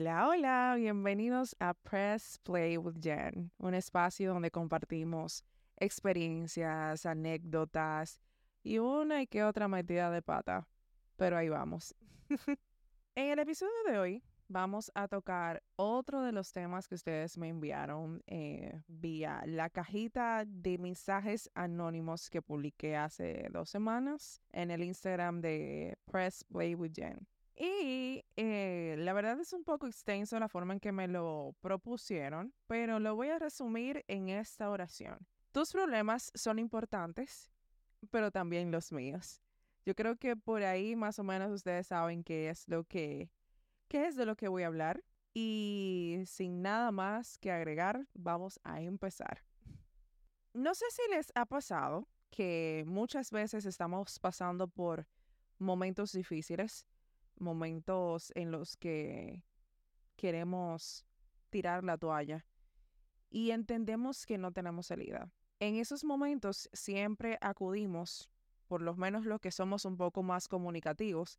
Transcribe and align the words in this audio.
Hola, 0.02 0.28
hola, 0.28 0.74
bienvenidos 0.78 1.54
a 1.60 1.74
Press 1.74 2.38
Play 2.42 2.78
with 2.78 3.02
Jen, 3.02 3.52
un 3.58 3.74
espacio 3.74 4.32
donde 4.32 4.50
compartimos 4.50 5.44
experiencias, 5.76 7.04
anécdotas 7.04 8.18
y 8.62 8.78
una 8.78 9.20
y 9.20 9.26
que 9.26 9.44
otra 9.44 9.68
metida 9.68 10.10
de 10.10 10.22
pata. 10.22 10.66
Pero 11.16 11.36
ahí 11.36 11.50
vamos. 11.50 11.94
en 13.14 13.30
el 13.30 13.40
episodio 13.40 13.74
de 13.86 13.98
hoy 13.98 14.24
vamos 14.48 14.90
a 14.94 15.06
tocar 15.06 15.62
otro 15.76 16.22
de 16.22 16.32
los 16.32 16.50
temas 16.50 16.88
que 16.88 16.94
ustedes 16.94 17.36
me 17.36 17.48
enviaron 17.48 18.22
eh, 18.26 18.80
vía 18.88 19.42
la 19.44 19.68
cajita 19.68 20.44
de 20.46 20.78
mensajes 20.78 21.50
anónimos 21.54 22.30
que 22.30 22.40
publiqué 22.40 22.96
hace 22.96 23.48
dos 23.50 23.68
semanas 23.68 24.40
en 24.50 24.70
el 24.70 24.82
Instagram 24.82 25.42
de 25.42 25.98
Press 26.06 26.42
Play 26.44 26.74
with 26.74 26.92
Jen. 26.94 27.28
Y 27.62 28.24
eh, 28.36 28.94
la 28.96 29.12
verdad 29.12 29.38
es 29.38 29.52
un 29.52 29.64
poco 29.64 29.86
extenso 29.86 30.40
la 30.40 30.48
forma 30.48 30.72
en 30.72 30.80
que 30.80 30.92
me 30.92 31.06
lo 31.08 31.54
propusieron, 31.60 32.54
pero 32.66 32.98
lo 33.00 33.14
voy 33.14 33.28
a 33.28 33.38
resumir 33.38 34.02
en 34.08 34.30
esta 34.30 34.70
oración. 34.70 35.18
Tus 35.52 35.70
problemas 35.70 36.32
son 36.34 36.58
importantes, 36.58 37.50
pero 38.10 38.30
también 38.30 38.70
los 38.70 38.92
míos. 38.92 39.42
Yo 39.84 39.94
creo 39.94 40.16
que 40.16 40.36
por 40.36 40.62
ahí 40.62 40.96
más 40.96 41.18
o 41.18 41.22
menos 41.22 41.52
ustedes 41.52 41.88
saben 41.88 42.24
qué 42.24 42.48
es 42.48 42.66
lo 42.66 42.84
que, 42.84 43.30
qué 43.88 44.06
es 44.06 44.16
de 44.16 44.24
lo 44.24 44.36
que 44.36 44.48
voy 44.48 44.62
a 44.62 44.68
hablar. 44.68 45.04
Y 45.34 46.22
sin 46.24 46.62
nada 46.62 46.90
más 46.92 47.36
que 47.36 47.52
agregar, 47.52 48.08
vamos 48.14 48.58
a 48.64 48.80
empezar. 48.80 49.44
No 50.54 50.74
sé 50.74 50.86
si 50.92 51.02
les 51.14 51.30
ha 51.34 51.44
pasado 51.44 52.08
que 52.30 52.84
muchas 52.86 53.30
veces 53.30 53.66
estamos 53.66 54.18
pasando 54.18 54.66
por 54.66 55.06
momentos 55.58 56.12
difíciles 56.12 56.86
momentos 57.40 58.32
en 58.34 58.50
los 58.50 58.76
que 58.76 59.44
queremos 60.16 61.06
tirar 61.50 61.84
la 61.84 61.98
toalla 61.98 62.44
y 63.30 63.52
entendemos 63.52 64.26
que 64.26 64.38
no 64.38 64.52
tenemos 64.52 64.86
salida. 64.86 65.32
En 65.60 65.76
esos 65.76 66.04
momentos 66.04 66.68
siempre 66.72 67.38
acudimos, 67.40 68.30
por 68.66 68.82
lo 68.82 68.94
menos 68.94 69.24
los 69.26 69.40
que 69.40 69.50
somos 69.50 69.84
un 69.84 69.96
poco 69.96 70.22
más 70.22 70.48
comunicativos, 70.48 71.38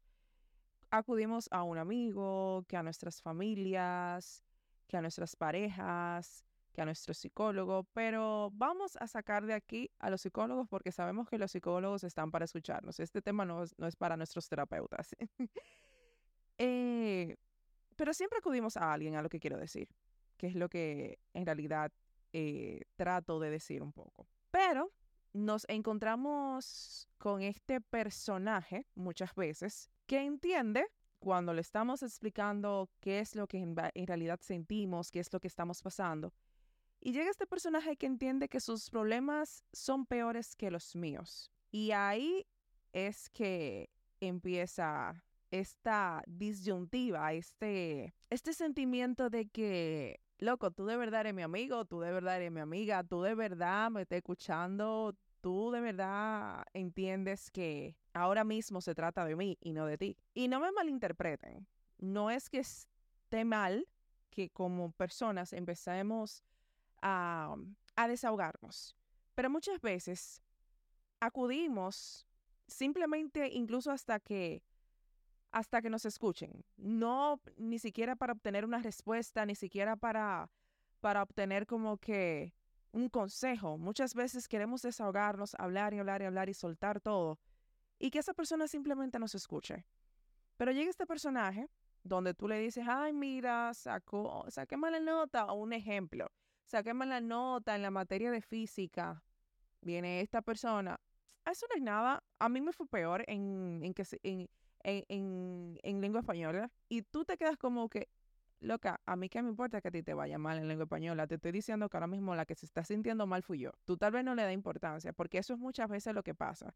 acudimos 0.89 1.47
a 1.51 1.63
un 1.63 1.77
amigo, 1.77 2.63
que 2.67 2.77
a 2.77 2.83
nuestras 2.83 3.21
familias, 3.21 4.43
que 4.87 4.97
a 4.97 5.01
nuestras 5.01 5.35
parejas, 5.35 6.45
que 6.73 6.81
a 6.81 6.85
nuestro 6.85 7.13
psicólogo, 7.13 7.85
pero 7.93 8.51
vamos 8.53 8.95
a 8.97 9.07
sacar 9.07 9.45
de 9.45 9.53
aquí 9.53 9.89
a 9.99 10.09
los 10.09 10.21
psicólogos 10.21 10.67
porque 10.69 10.91
sabemos 10.91 11.29
que 11.29 11.37
los 11.37 11.51
psicólogos 11.51 12.03
están 12.03 12.31
para 12.31 12.45
escucharnos. 12.45 12.99
Este 12.99 13.21
tema 13.21 13.45
no 13.45 13.63
no 13.77 13.87
es 13.87 13.95
para 13.95 14.17
nuestros 14.17 14.47
terapeutas. 14.47 15.15
Eh, 16.63 17.37
pero 17.95 18.13
siempre 18.13 18.37
acudimos 18.37 18.77
a 18.77 18.93
alguien, 18.93 19.15
a 19.15 19.23
lo 19.23 19.29
que 19.29 19.39
quiero 19.39 19.57
decir, 19.57 19.89
que 20.37 20.45
es 20.45 20.53
lo 20.53 20.69
que 20.69 21.17
en 21.33 21.43
realidad 21.43 21.91
eh, 22.33 22.81
trato 22.95 23.39
de 23.39 23.49
decir 23.49 23.81
un 23.81 23.91
poco. 23.91 24.27
Pero 24.51 24.91
nos 25.33 25.65
encontramos 25.69 27.07
con 27.17 27.41
este 27.41 27.81
personaje 27.81 28.85
muchas 28.93 29.33
veces 29.33 29.89
que 30.05 30.19
entiende 30.19 30.85
cuando 31.17 31.51
le 31.51 31.61
estamos 31.61 32.03
explicando 32.03 32.91
qué 32.99 33.19
es 33.21 33.35
lo 33.35 33.47
que 33.47 33.57
en, 33.57 33.75
en, 33.95 34.07
realidad 34.07 34.39
sentimos, 34.39 35.09
qué 35.09 35.19
es 35.19 35.33
lo 35.33 35.39
que 35.39 35.47
estamos 35.47 35.81
pasando. 35.81 36.31
Y 36.99 37.11
llega 37.11 37.31
este 37.31 37.47
personaje 37.47 37.97
que 37.97 38.05
entiende 38.05 38.49
que 38.49 38.59
sus 38.59 38.91
problemas 38.91 39.63
son 39.73 40.05
peores 40.05 40.55
que 40.55 40.69
los 40.69 40.95
míos. 40.95 41.51
Y 41.71 41.89
ahí 41.89 42.45
es 42.93 43.31
que 43.31 43.89
empieza 44.19 45.23
esta 45.51 46.23
disyuntiva, 46.27 47.33
este, 47.33 48.15
este 48.29 48.53
sentimiento 48.53 49.29
de 49.29 49.49
que, 49.49 50.21
loco, 50.39 50.71
tú 50.71 50.85
de 50.85 50.95
verdad 50.95 51.21
eres 51.21 51.33
mi 51.33 51.43
amigo, 51.43 51.85
tú 51.85 51.99
de 51.99 52.11
verdad 52.11 52.37
eres 52.37 52.51
mi 52.51 52.61
amiga, 52.61 53.03
tú 53.03 53.21
de 53.21 53.35
verdad 53.35 53.91
me 53.91 54.01
estás 54.01 54.17
escuchando, 54.17 55.15
tú 55.41 55.71
de 55.71 55.81
verdad 55.81 56.63
entiendes 56.73 57.51
que 57.51 57.97
ahora 58.13 58.43
mismo 58.43 58.79
se 58.81 58.95
trata 58.95 59.25
de 59.25 59.35
mí 59.35 59.57
y 59.61 59.73
no 59.73 59.85
de 59.85 59.97
ti. 59.97 60.17
Y 60.33 60.47
no 60.47 60.59
me 60.61 60.71
malinterpreten, 60.71 61.67
no 61.99 62.31
es 62.31 62.49
que 62.49 62.59
esté 62.59 63.43
mal 63.43 63.87
que 64.29 64.49
como 64.49 64.93
personas 64.93 65.51
empecemos 65.51 66.43
a, 67.01 67.55
a 67.97 68.07
desahogarnos, 68.07 68.95
pero 69.35 69.49
muchas 69.49 69.81
veces 69.81 70.41
acudimos 71.19 72.25
simplemente 72.67 73.49
incluso 73.49 73.91
hasta 73.91 74.19
que 74.19 74.63
hasta 75.51 75.81
que 75.81 75.89
nos 75.89 76.05
escuchen. 76.05 76.63
No 76.77 77.41
ni 77.57 77.79
siquiera 77.79 78.15
para 78.15 78.33
obtener 78.33 78.65
una 78.65 78.79
respuesta, 78.79 79.45
ni 79.45 79.55
siquiera 79.55 79.95
para, 79.95 80.49
para 80.99 81.23
obtener 81.23 81.67
como 81.67 81.97
que 81.97 82.53
un 82.91 83.09
consejo. 83.09 83.77
Muchas 83.77 84.13
veces 84.13 84.47
queremos 84.47 84.81
desahogarnos, 84.81 85.55
hablar 85.57 85.93
y 85.93 85.99
hablar 85.99 86.21
y 86.21 86.25
hablar 86.25 86.49
y 86.49 86.53
soltar 86.53 87.01
todo. 87.01 87.39
Y 87.99 88.09
que 88.11 88.19
esa 88.19 88.33
persona 88.33 88.67
simplemente 88.67 89.19
nos 89.19 89.35
escuche. 89.35 89.85
Pero 90.57 90.71
llega 90.71 90.89
este 90.89 91.05
personaje 91.05 91.69
donde 92.03 92.33
tú 92.33 92.47
le 92.47 92.57
dices, 92.57 92.85
ay, 92.87 93.13
mira, 93.13 93.73
sacó, 93.73 94.45
saqué 94.49 94.77
mala 94.77 94.99
nota, 94.99 95.45
o 95.45 95.55
un 95.55 95.73
ejemplo, 95.73 96.31
saqué 96.63 96.93
mala 96.93 97.21
nota 97.21 97.75
en 97.75 97.81
la 97.81 97.91
materia 97.91 98.31
de 98.31 98.41
física. 98.41 99.23
Viene 99.81 100.21
esta 100.21 100.41
persona. 100.41 100.99
Eso 101.45 101.65
no 101.69 101.75
es 101.75 101.81
nada. 101.81 102.23
A 102.39 102.49
mí 102.49 102.61
me 102.61 102.71
fue 102.71 102.87
peor 102.87 103.23
en, 103.27 103.81
en 103.83 103.93
que 103.93 104.03
en, 104.23 104.47
en, 104.83 105.79
en, 105.83 106.01
lengua 106.01 106.21
española 106.21 106.71
y 106.89 107.01
tú 107.01 107.25
te 107.25 107.37
quedas 107.37 107.57
como 107.57 107.89
que, 107.89 108.09
loca, 108.59 109.01
a 109.05 109.15
mí 109.15 109.29
qué 109.29 109.41
me 109.41 109.49
importa 109.49 109.81
que 109.81 109.87
a 109.87 109.91
ti 109.91 110.03
te 110.03 110.13
vaya 110.13 110.37
mal 110.37 110.57
en 110.57 110.67
lengua 110.67 110.83
española. 110.83 111.27
Te 111.27 111.35
estoy 111.35 111.51
diciendo 111.51 111.89
que 111.89 111.97
ahora 111.97 112.07
mismo 112.07 112.35
la 112.35 112.45
que 112.45 112.55
se 112.55 112.65
está 112.65 112.83
sintiendo 112.83 113.27
mal 113.27 113.43
fui 113.43 113.59
yo. 113.59 113.71
Tú 113.85 113.97
tal 113.97 114.11
vez 114.11 114.23
no 114.23 114.35
le 114.35 114.43
da 114.43 114.51
importancia, 114.51 115.13
porque 115.13 115.37
eso 115.37 115.53
es 115.53 115.59
muchas 115.59 115.89
veces 115.89 116.13
lo 116.13 116.23
que 116.23 116.33
pasa. 116.33 116.73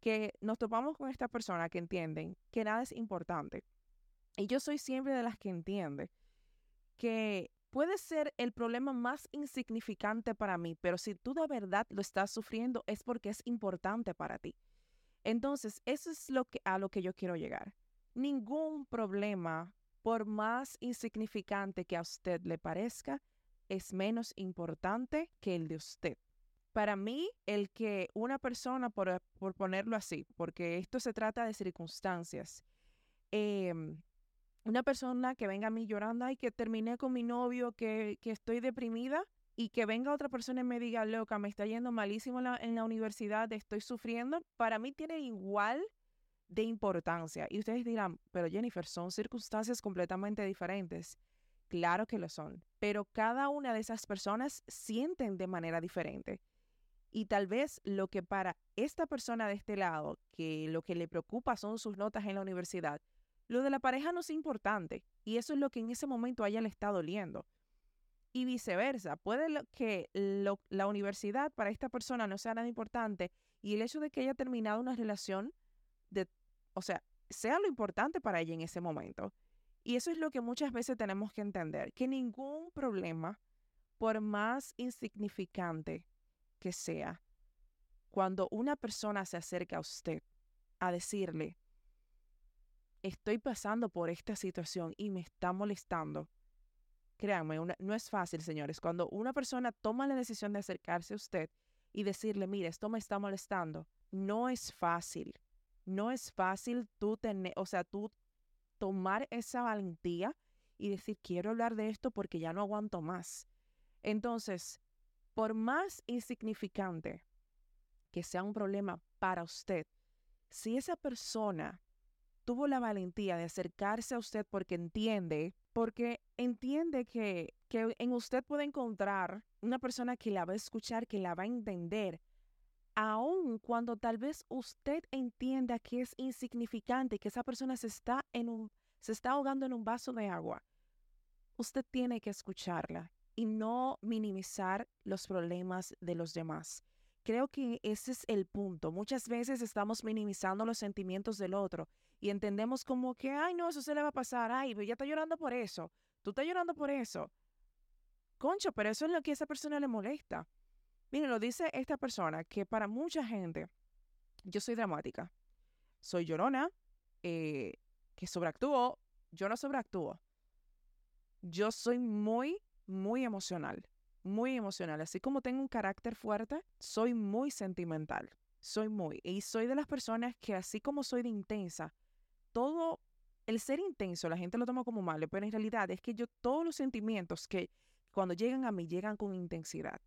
Que 0.00 0.34
nos 0.40 0.58
topamos 0.58 0.96
con 0.96 1.10
esta 1.10 1.28
persona 1.28 1.68
que 1.68 1.78
entienden 1.78 2.36
que 2.50 2.64
nada 2.64 2.82
es 2.82 2.92
importante. 2.92 3.64
Y 4.36 4.46
yo 4.46 4.60
soy 4.60 4.78
siempre 4.78 5.12
de 5.14 5.22
las 5.22 5.36
que 5.36 5.48
entiende 5.48 6.10
que 6.96 7.50
puede 7.70 7.98
ser 7.98 8.32
el 8.36 8.52
problema 8.52 8.92
más 8.92 9.28
insignificante 9.32 10.34
para 10.34 10.58
mí, 10.58 10.74
pero 10.80 10.98
si 10.98 11.14
tú 11.14 11.34
de 11.34 11.46
verdad 11.46 11.86
lo 11.90 12.00
estás 12.00 12.30
sufriendo 12.30 12.84
es 12.86 13.02
porque 13.02 13.30
es 13.30 13.42
importante 13.44 14.14
para 14.14 14.38
ti. 14.38 14.54
Entonces, 15.24 15.82
eso 15.84 16.10
es 16.10 16.30
lo 16.30 16.44
que, 16.44 16.60
a 16.64 16.78
lo 16.78 16.88
que 16.88 17.02
yo 17.02 17.12
quiero 17.12 17.36
llegar. 17.36 17.74
Ningún 18.14 18.86
problema, 18.86 19.72
por 20.02 20.24
más 20.24 20.76
insignificante 20.80 21.84
que 21.84 21.96
a 21.96 22.00
usted 22.00 22.40
le 22.44 22.58
parezca, 22.58 23.22
es 23.68 23.92
menos 23.92 24.32
importante 24.36 25.30
que 25.40 25.54
el 25.54 25.68
de 25.68 25.76
usted. 25.76 26.16
Para 26.72 26.96
mí, 26.96 27.30
el 27.46 27.70
que 27.70 28.08
una 28.14 28.38
persona, 28.38 28.90
por, 28.90 29.20
por 29.38 29.54
ponerlo 29.54 29.96
así, 29.96 30.26
porque 30.36 30.78
esto 30.78 31.00
se 31.00 31.12
trata 31.12 31.44
de 31.44 31.54
circunstancias, 31.54 32.64
em, 33.30 34.00
una 34.64 34.82
persona 34.82 35.34
que 35.34 35.46
venga 35.46 35.68
a 35.68 35.70
mí 35.70 35.86
llorando, 35.86 36.28
y 36.30 36.36
que 36.36 36.50
terminé 36.50 36.96
con 36.96 37.12
mi 37.12 37.22
novio, 37.22 37.72
que, 37.72 38.18
que 38.20 38.30
estoy 38.30 38.60
deprimida, 38.60 39.24
y 39.60 39.70
que 39.70 39.86
venga 39.86 40.14
otra 40.14 40.28
persona 40.28 40.60
y 40.60 40.64
me 40.64 40.78
diga, 40.78 41.04
loca, 41.04 41.36
me 41.40 41.48
está 41.48 41.66
yendo 41.66 41.90
malísimo 41.90 42.38
en 42.38 42.76
la, 42.76 42.84
universidad, 42.84 43.52
estoy 43.52 43.80
sufriendo, 43.80 44.40
para 44.56 44.78
mí 44.78 44.92
tiene 44.92 45.18
igual 45.18 45.84
de 46.46 46.62
importancia. 46.62 47.48
Y 47.50 47.58
ustedes 47.58 47.84
dirán, 47.84 48.20
pero 48.30 48.48
Jennifer, 48.48 48.86
son 48.86 49.10
circunstancias 49.10 49.82
completamente 49.82 50.44
diferentes. 50.44 51.18
Claro 51.66 52.06
que 52.06 52.20
lo 52.20 52.28
son, 52.28 52.62
pero 52.78 53.04
cada 53.06 53.48
una 53.48 53.74
de 53.74 53.80
esas 53.80 54.06
personas 54.06 54.62
sienten 54.68 55.36
de 55.36 55.48
manera 55.48 55.80
diferente. 55.80 56.40
Y 57.10 57.26
tal 57.26 57.48
vez 57.48 57.80
lo 57.82 58.06
que 58.06 58.22
para 58.22 58.56
esta 58.76 59.08
persona 59.08 59.48
de 59.48 59.54
este 59.54 59.76
lado, 59.76 60.20
que 60.30 60.68
lo 60.68 60.82
que 60.82 60.94
le 60.94 61.08
preocupa 61.08 61.56
son 61.56 61.80
sus 61.80 61.96
notas 61.96 62.26
en 62.26 62.36
la 62.36 62.42
universidad, 62.42 63.00
lo 63.48 63.62
de 63.62 63.70
la 63.70 63.80
pareja 63.80 64.12
no 64.12 64.20
es 64.20 64.30
importante. 64.30 65.02
Y 65.24 65.36
eso 65.36 65.52
es 65.52 65.58
lo 65.58 65.68
que 65.68 65.80
en 65.80 65.90
ese 65.90 66.06
momento 66.06 66.44
a 66.44 66.48
ella 66.48 66.60
le 66.60 66.68
está 66.68 66.92
doliendo 66.92 67.44
y 68.32 68.44
viceversa. 68.44 69.16
Puede 69.16 69.48
que 69.74 70.10
la 70.12 70.86
universidad 70.86 71.52
para 71.52 71.70
esta 71.70 71.88
persona 71.88 72.26
no 72.26 72.38
sea 72.38 72.54
nada 72.54 72.68
importante 72.68 73.30
y 73.62 73.74
el 73.74 73.82
hecho 73.82 74.00
de 74.00 74.10
que 74.10 74.20
haya 74.20 74.34
terminado 74.34 74.80
una 74.80 74.94
relación, 74.94 75.52
de, 76.10 76.28
o 76.74 76.82
sea, 76.82 77.02
sea 77.30 77.58
lo 77.58 77.66
importante 77.66 78.20
para 78.20 78.40
ella 78.40 78.54
en 78.54 78.60
ese 78.60 78.80
momento. 78.80 79.32
Y 79.84 79.96
eso 79.96 80.10
es 80.10 80.18
lo 80.18 80.30
que 80.30 80.40
muchas 80.40 80.72
veces 80.72 80.96
tenemos 80.96 81.32
que 81.32 81.40
entender, 81.40 81.92
que 81.92 82.06
ningún 82.06 82.70
problema, 82.72 83.40
por 83.96 84.20
más 84.20 84.74
insignificante 84.76 86.04
que 86.58 86.72
sea, 86.72 87.22
cuando 88.10 88.48
una 88.50 88.76
persona 88.76 89.24
se 89.24 89.36
acerca 89.36 89.76
a 89.76 89.80
usted 89.80 90.22
a 90.78 90.92
decirle, 90.92 91.56
estoy 93.02 93.38
pasando 93.38 93.88
por 93.88 94.10
esta 94.10 94.36
situación 94.36 94.94
y 94.96 95.10
me 95.10 95.20
está 95.20 95.52
molestando, 95.52 96.28
Créanme, 97.18 97.58
no 97.80 97.94
es 97.94 98.08
fácil, 98.08 98.40
señores. 98.42 98.80
Cuando 98.80 99.08
una 99.08 99.32
persona 99.32 99.72
toma 99.72 100.06
la 100.06 100.14
decisión 100.14 100.52
de 100.52 100.60
acercarse 100.60 101.14
a 101.14 101.16
usted 101.16 101.50
y 101.92 102.04
decirle, 102.04 102.46
mire, 102.46 102.68
esto 102.68 102.88
me 102.88 102.98
está 102.98 103.18
molestando, 103.18 103.88
no 104.12 104.48
es 104.48 104.72
fácil. 104.72 105.34
No 105.84 106.12
es 106.12 106.30
fácil 106.30 106.88
tú 106.98 107.16
tener, 107.16 107.52
o 107.56 107.66
sea, 107.66 107.82
tú 107.82 108.12
tomar 108.78 109.26
esa 109.30 109.62
valentía 109.62 110.36
y 110.76 110.90
decir, 110.90 111.18
quiero 111.20 111.50
hablar 111.50 111.74
de 111.74 111.88
esto 111.88 112.12
porque 112.12 112.38
ya 112.38 112.52
no 112.52 112.60
aguanto 112.60 113.02
más. 113.02 113.48
Entonces, 114.04 114.80
por 115.34 115.54
más 115.54 116.02
insignificante 116.06 117.24
que 118.12 118.22
sea 118.22 118.44
un 118.44 118.52
problema 118.52 119.00
para 119.18 119.42
usted, 119.42 119.86
si 120.50 120.76
esa 120.76 120.94
persona 120.94 121.80
tuvo 122.44 122.68
la 122.68 122.78
valentía 122.78 123.36
de 123.36 123.44
acercarse 123.44 124.14
a 124.14 124.18
usted 124.18 124.46
porque 124.48 124.76
entiende, 124.76 125.54
porque 125.72 126.20
entiende 126.38 127.04
que, 127.04 127.54
que 127.68 127.94
en 127.98 128.12
usted 128.12 128.42
puede 128.42 128.64
encontrar 128.64 129.44
una 129.60 129.78
persona 129.78 130.16
que 130.16 130.30
la 130.30 130.44
va 130.44 130.54
a 130.54 130.56
escuchar, 130.56 131.06
que 131.06 131.18
la 131.18 131.34
va 131.34 131.42
a 131.42 131.46
entender, 131.46 132.20
aun 132.94 133.58
cuando 133.58 133.96
tal 133.96 134.18
vez 134.18 134.44
usted 134.48 135.04
entienda 135.10 135.78
que 135.78 136.00
es 136.00 136.14
insignificante, 136.16 137.18
que 137.18 137.28
esa 137.28 137.42
persona 137.42 137.76
se 137.76 137.88
está, 137.88 138.24
en 138.32 138.48
un, 138.48 138.70
se 139.00 139.12
está 139.12 139.32
ahogando 139.32 139.66
en 139.66 139.72
un 139.72 139.84
vaso 139.84 140.12
de 140.12 140.28
agua, 140.28 140.64
usted 141.56 141.84
tiene 141.90 142.20
que 142.20 142.30
escucharla 142.30 143.12
y 143.34 143.46
no 143.46 143.98
minimizar 144.00 144.88
los 145.04 145.26
problemas 145.26 145.94
de 146.00 146.14
los 146.14 146.34
demás. 146.34 146.82
Creo 147.24 147.48
que 147.48 147.78
ese 147.82 148.12
es 148.12 148.24
el 148.26 148.46
punto. 148.46 148.90
Muchas 148.90 149.28
veces 149.28 149.60
estamos 149.60 150.02
minimizando 150.02 150.64
los 150.64 150.78
sentimientos 150.78 151.36
del 151.36 151.54
otro 151.54 151.88
y 152.20 152.30
entendemos 152.30 152.84
como 152.84 153.14
que, 153.14 153.30
ay, 153.30 153.54
no, 153.54 153.68
eso 153.68 153.82
se 153.82 153.94
le 153.94 154.02
va 154.02 154.08
a 154.08 154.12
pasar, 154.12 154.50
ay, 154.50 154.74
ya 154.86 154.94
está 154.94 155.04
llorando 155.04 155.36
por 155.36 155.52
eso, 155.52 155.90
tú 156.28 156.40
estás 156.40 156.46
llorando 156.46 156.74
por 156.74 156.90
eso. 156.90 157.30
Concho, 158.36 158.70
pero 158.72 158.90
eso 158.90 159.06
es 159.06 159.10
lo 159.10 159.22
que 159.22 159.30
a 159.30 159.34
esa 159.34 159.46
persona 159.46 159.80
le 159.80 159.88
molesta. 159.88 160.46
Miren, 161.10 161.30
lo 161.30 161.38
dice 161.38 161.70
esta 161.72 161.96
persona 161.96 162.44
que 162.44 162.66
para 162.66 162.86
mucha 162.86 163.24
gente, 163.24 163.68
yo 164.44 164.60
soy 164.60 164.74
dramática, 164.74 165.32
soy 166.00 166.26
llorona, 166.26 166.70
eh, 167.22 167.72
que 168.14 168.26
sobreactúo, 168.26 168.98
yo 169.32 169.48
no 169.48 169.56
sobreactúo. 169.56 170.20
Yo 171.40 171.72
soy 171.72 171.98
muy, 171.98 172.60
muy 172.86 173.24
emocional, 173.24 173.82
muy 174.22 174.56
emocional. 174.56 175.00
Así 175.00 175.20
como 175.20 175.40
tengo 175.40 175.62
un 175.62 175.68
carácter 175.68 176.14
fuerte, 176.14 176.62
soy 176.78 177.14
muy 177.14 177.50
sentimental, 177.50 178.28
soy 178.60 178.90
muy. 178.90 179.20
Y 179.22 179.40
soy 179.40 179.66
de 179.66 179.74
las 179.74 179.86
personas 179.86 180.34
que 180.40 180.54
así 180.54 180.80
como 180.80 181.02
soy 181.02 181.22
de 181.22 181.30
intensa, 181.30 181.94
todo, 182.52 183.00
el 183.48 183.60
ser 183.60 183.80
intenso, 183.80 184.28
la 184.28 184.36
gente 184.36 184.58
lo 184.58 184.66
toma 184.66 184.84
como 184.84 185.00
malo, 185.00 185.26
pero 185.26 185.46
en 185.46 185.50
realidad 185.50 185.90
es 185.90 186.02
que 186.02 186.14
yo 186.14 186.26
todos 186.42 186.66
los 186.66 186.76
sentimientos 186.76 187.48
que 187.48 187.70
cuando 188.10 188.34
llegan 188.34 188.66
a 188.66 188.72
mí 188.72 188.86
llegan 188.86 189.16
con 189.16 189.34
intensidad. 189.34 190.02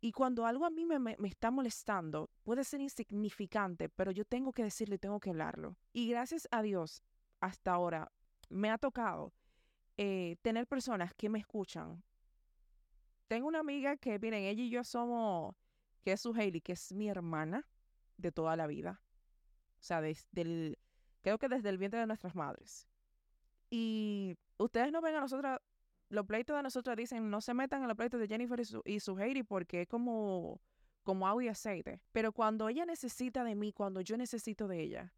Y 0.00 0.12
cuando 0.12 0.46
algo 0.46 0.64
a 0.64 0.70
mí 0.70 0.86
me, 0.86 1.14
está 1.28 1.50
molestando, 1.50 2.30
puede 2.42 2.64
ser 2.64 2.80
insignificante, 2.80 3.90
pero 3.90 4.12
yo 4.12 4.24
tengo 4.24 4.50
que 4.50 4.64
decirlo 4.64 4.94
y 4.94 4.98
tengo 4.98 5.20
que 5.20 5.28
hablarlo. 5.28 5.76
Y 5.92 6.08
gracias 6.08 6.48
a 6.50 6.62
Dios, 6.62 7.02
hasta 7.38 7.72
ahora, 7.72 8.10
me 8.48 8.70
ha 8.70 8.78
tocado 8.78 9.34
eh, 9.98 10.36
tener 10.40 10.66
personas 10.66 11.12
que 11.12 11.28
me 11.28 11.40
escuchan. 11.40 12.02
Tengo 13.28 13.46
una 13.46 13.58
amiga 13.58 13.98
que, 13.98 14.18
miren, 14.18 14.42
ella 14.42 14.62
y 14.62 14.70
yo 14.70 14.84
somos, 14.84 15.54
que 16.02 16.12
es 16.12 16.20
su 16.22 16.32
Hailey, 16.32 16.62
que 16.62 16.72
es 16.72 16.92
mi 16.92 17.10
hermana 17.10 17.68
de 18.16 18.32
toda 18.32 18.56
la 18.56 18.66
vida. 18.66 19.02
O 19.80 19.82
sea, 19.82 20.00
desde 20.00 20.40
el, 20.40 20.78
creo 21.24 21.38
que 21.38 21.48
desde 21.48 21.70
el 21.70 21.78
vientre 21.78 21.98
de 21.98 22.06
nuestras 22.06 22.34
madres. 22.34 22.86
Y 23.70 24.36
ustedes 24.58 24.92
no 24.92 25.00
ven 25.00 25.16
a 25.16 25.20
nosotras 25.20 25.58
los 26.10 26.26
pleitos 26.26 26.54
de 26.54 26.62
nosotros 26.62 26.96
dicen 26.96 27.30
no 27.30 27.40
se 27.40 27.54
metan 27.54 27.80
en 27.80 27.88
los 27.88 27.96
pleitos 27.96 28.20
de 28.20 28.28
Jennifer 28.28 28.60
y 28.60 28.64
su, 28.66 28.82
y 28.84 29.00
su 29.00 29.16
porque 29.48 29.80
es 29.82 29.88
como, 29.88 30.60
como 31.02 31.26
agua 31.26 31.42
y 31.42 31.48
aceite. 31.48 31.98
Pero 32.12 32.32
cuando 32.32 32.68
ella 32.68 32.84
necesita 32.84 33.42
de 33.42 33.54
mí, 33.54 33.72
cuando 33.72 34.02
yo 34.02 34.18
necesito 34.18 34.68
de 34.68 34.80
ella, 34.80 35.14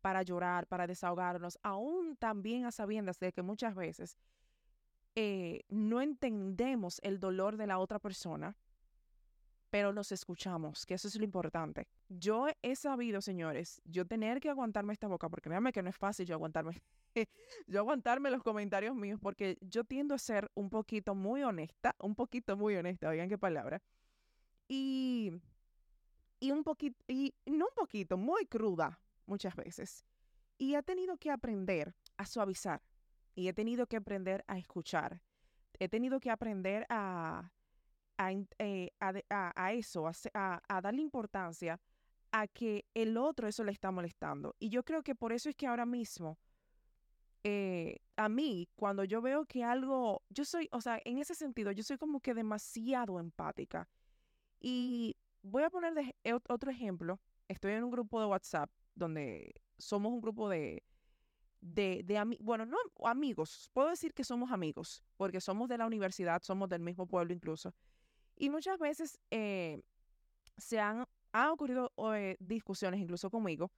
para 0.00 0.22
llorar, 0.22 0.68
para 0.68 0.86
desahogarnos, 0.86 1.58
aún 1.62 2.16
también 2.16 2.64
a 2.64 2.70
sabiendas 2.70 3.18
de 3.18 3.32
que 3.32 3.42
muchas 3.42 3.74
veces 3.74 4.16
eh, 5.16 5.64
no 5.68 6.00
entendemos 6.00 7.00
el 7.02 7.18
dolor 7.18 7.56
de 7.56 7.66
la 7.66 7.78
otra 7.78 7.98
persona, 7.98 8.56
pero 9.72 9.90
nos 9.90 10.12
escuchamos, 10.12 10.84
que 10.84 10.92
eso 10.92 11.08
es 11.08 11.16
lo 11.16 11.24
importante. 11.24 11.88
Yo 12.10 12.46
he 12.60 12.76
sabido, 12.76 13.22
señores, 13.22 13.80
yo 13.86 14.06
tener 14.06 14.38
que 14.38 14.50
aguantarme 14.50 14.92
esta 14.92 15.08
boca, 15.08 15.30
porque 15.30 15.48
créanme 15.48 15.72
que 15.72 15.82
no 15.82 15.88
es 15.88 15.96
fácil 15.96 16.26
yo 16.26 16.34
aguantarme 16.34 16.82
yo 17.66 17.78
aguantarme 17.78 18.30
los 18.30 18.42
comentarios 18.42 18.94
míos 18.94 19.18
porque 19.22 19.56
yo 19.62 19.84
tiendo 19.84 20.14
a 20.14 20.18
ser 20.18 20.50
un 20.54 20.68
poquito 20.68 21.14
muy 21.14 21.42
honesta, 21.42 21.96
un 22.00 22.14
poquito 22.14 22.54
muy 22.54 22.76
honesta, 22.76 23.08
oigan 23.08 23.30
qué 23.30 23.38
palabra. 23.38 23.80
Y, 24.68 25.32
y 26.38 26.50
un 26.50 26.64
poquito, 26.64 27.02
y 27.08 27.34
no 27.46 27.64
un 27.64 27.74
poquito, 27.74 28.18
muy 28.18 28.44
cruda 28.44 29.00
muchas 29.24 29.56
veces. 29.56 30.04
Y 30.58 30.74
he 30.74 30.82
tenido 30.82 31.16
que 31.16 31.30
aprender 31.30 31.94
a 32.18 32.26
suavizar 32.26 32.82
y 33.34 33.48
he 33.48 33.54
tenido 33.54 33.86
que 33.86 33.96
aprender 33.96 34.44
a 34.48 34.58
escuchar. 34.58 35.22
He 35.78 35.88
tenido 35.88 36.20
que 36.20 36.28
aprender 36.28 36.84
a, 36.90 37.50
a, 38.18 38.32
eh, 38.58 38.92
a, 39.00 39.72
eso, 39.72 40.06
a, 40.34 40.62
a 40.68 40.80
darle 40.80 41.02
importancia 41.02 41.80
a 42.30 42.46
que 42.46 42.86
el 42.94 43.16
otro 43.16 43.48
eso 43.48 43.64
le 43.64 43.72
está 43.72 43.90
molestando. 43.90 44.54
Y 44.58 44.70
yo 44.70 44.84
creo 44.84 45.02
que 45.02 45.14
por 45.14 45.32
eso 45.32 45.48
es 45.48 45.56
que 45.56 45.66
ahora 45.66 45.86
mismo 45.86 46.38
eh, 47.44 47.98
a 48.16 48.28
mí, 48.28 48.68
cuando 48.76 49.04
yo 49.04 49.20
veo 49.20 49.46
que 49.46 49.64
algo, 49.64 50.22
yo 50.28 50.44
soy, 50.44 50.68
o 50.72 50.80
sea, 50.80 51.00
en 51.04 51.18
ese 51.18 51.34
sentido, 51.34 51.72
yo 51.72 51.82
soy 51.82 51.98
como 51.98 52.20
que 52.20 52.34
demasiado 52.34 53.18
empática. 53.18 53.88
Y 54.60 55.16
voy 55.42 55.64
a 55.64 55.70
poner 55.70 55.94
de, 55.94 56.14
otro 56.48 56.70
ejemplo. 56.70 57.20
Estoy 57.48 57.72
en 57.72 57.84
un 57.84 57.90
grupo 57.90 58.20
de 58.20 58.26
WhatsApp 58.26 58.70
donde 58.94 59.54
somos 59.78 60.12
un 60.12 60.20
grupo 60.20 60.48
de, 60.48 60.84
de, 61.60 62.02
de 62.04 62.38
bueno, 62.40 62.64
no 62.66 62.78
amigos, 63.04 63.70
puedo 63.72 63.88
decir 63.88 64.14
que 64.14 64.24
somos 64.24 64.52
amigos, 64.52 65.02
porque 65.16 65.40
somos 65.40 65.68
de 65.68 65.78
la 65.78 65.86
universidad, 65.86 66.42
somos 66.42 66.68
del 66.68 66.80
mismo 66.80 67.06
pueblo 67.06 67.32
incluso. 67.34 67.74
Y 68.36 68.50
muchas 68.50 68.78
veces 68.78 69.18
eh, 69.30 69.80
se 70.56 70.80
han, 70.80 71.06
han 71.32 71.48
ocurrido 71.48 71.92
eh, 72.14 72.36
discusiones 72.40 73.00
incluso 73.00 73.30
conmigo 73.30 73.70